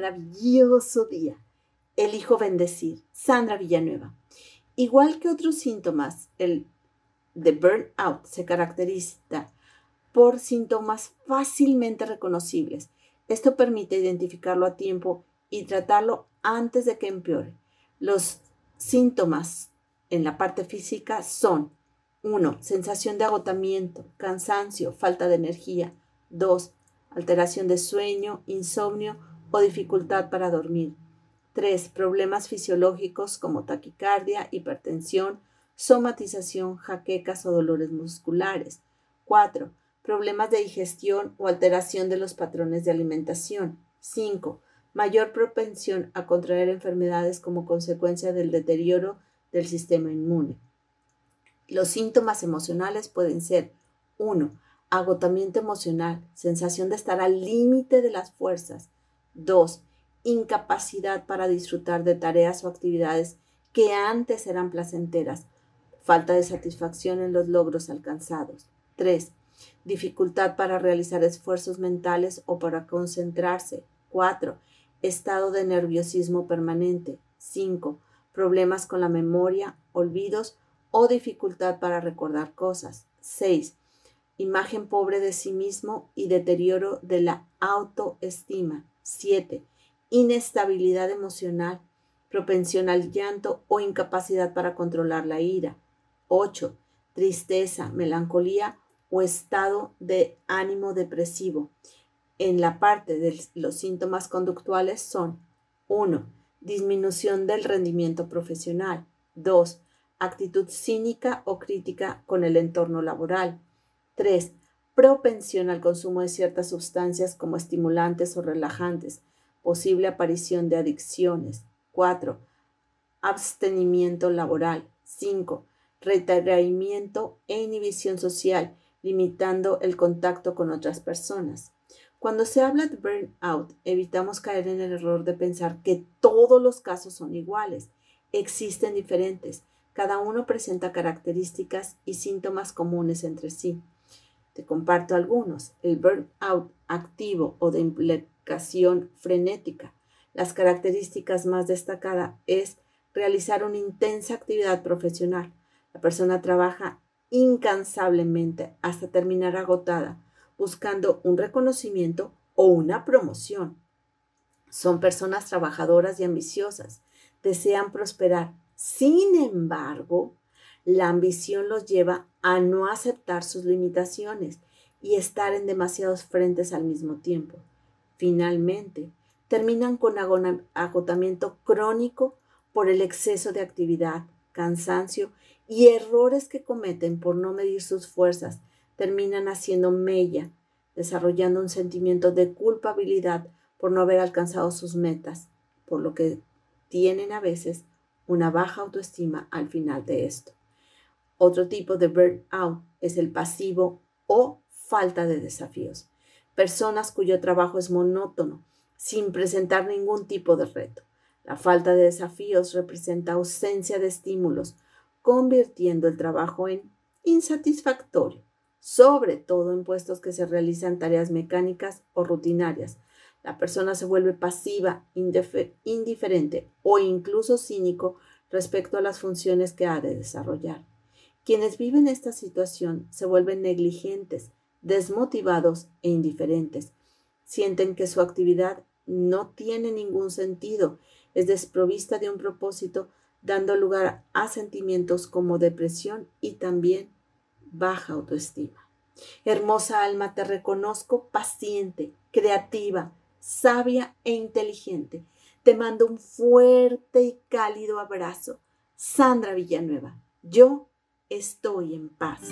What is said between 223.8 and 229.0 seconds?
se vuelve pasiva, indiferente o incluso cínico respecto a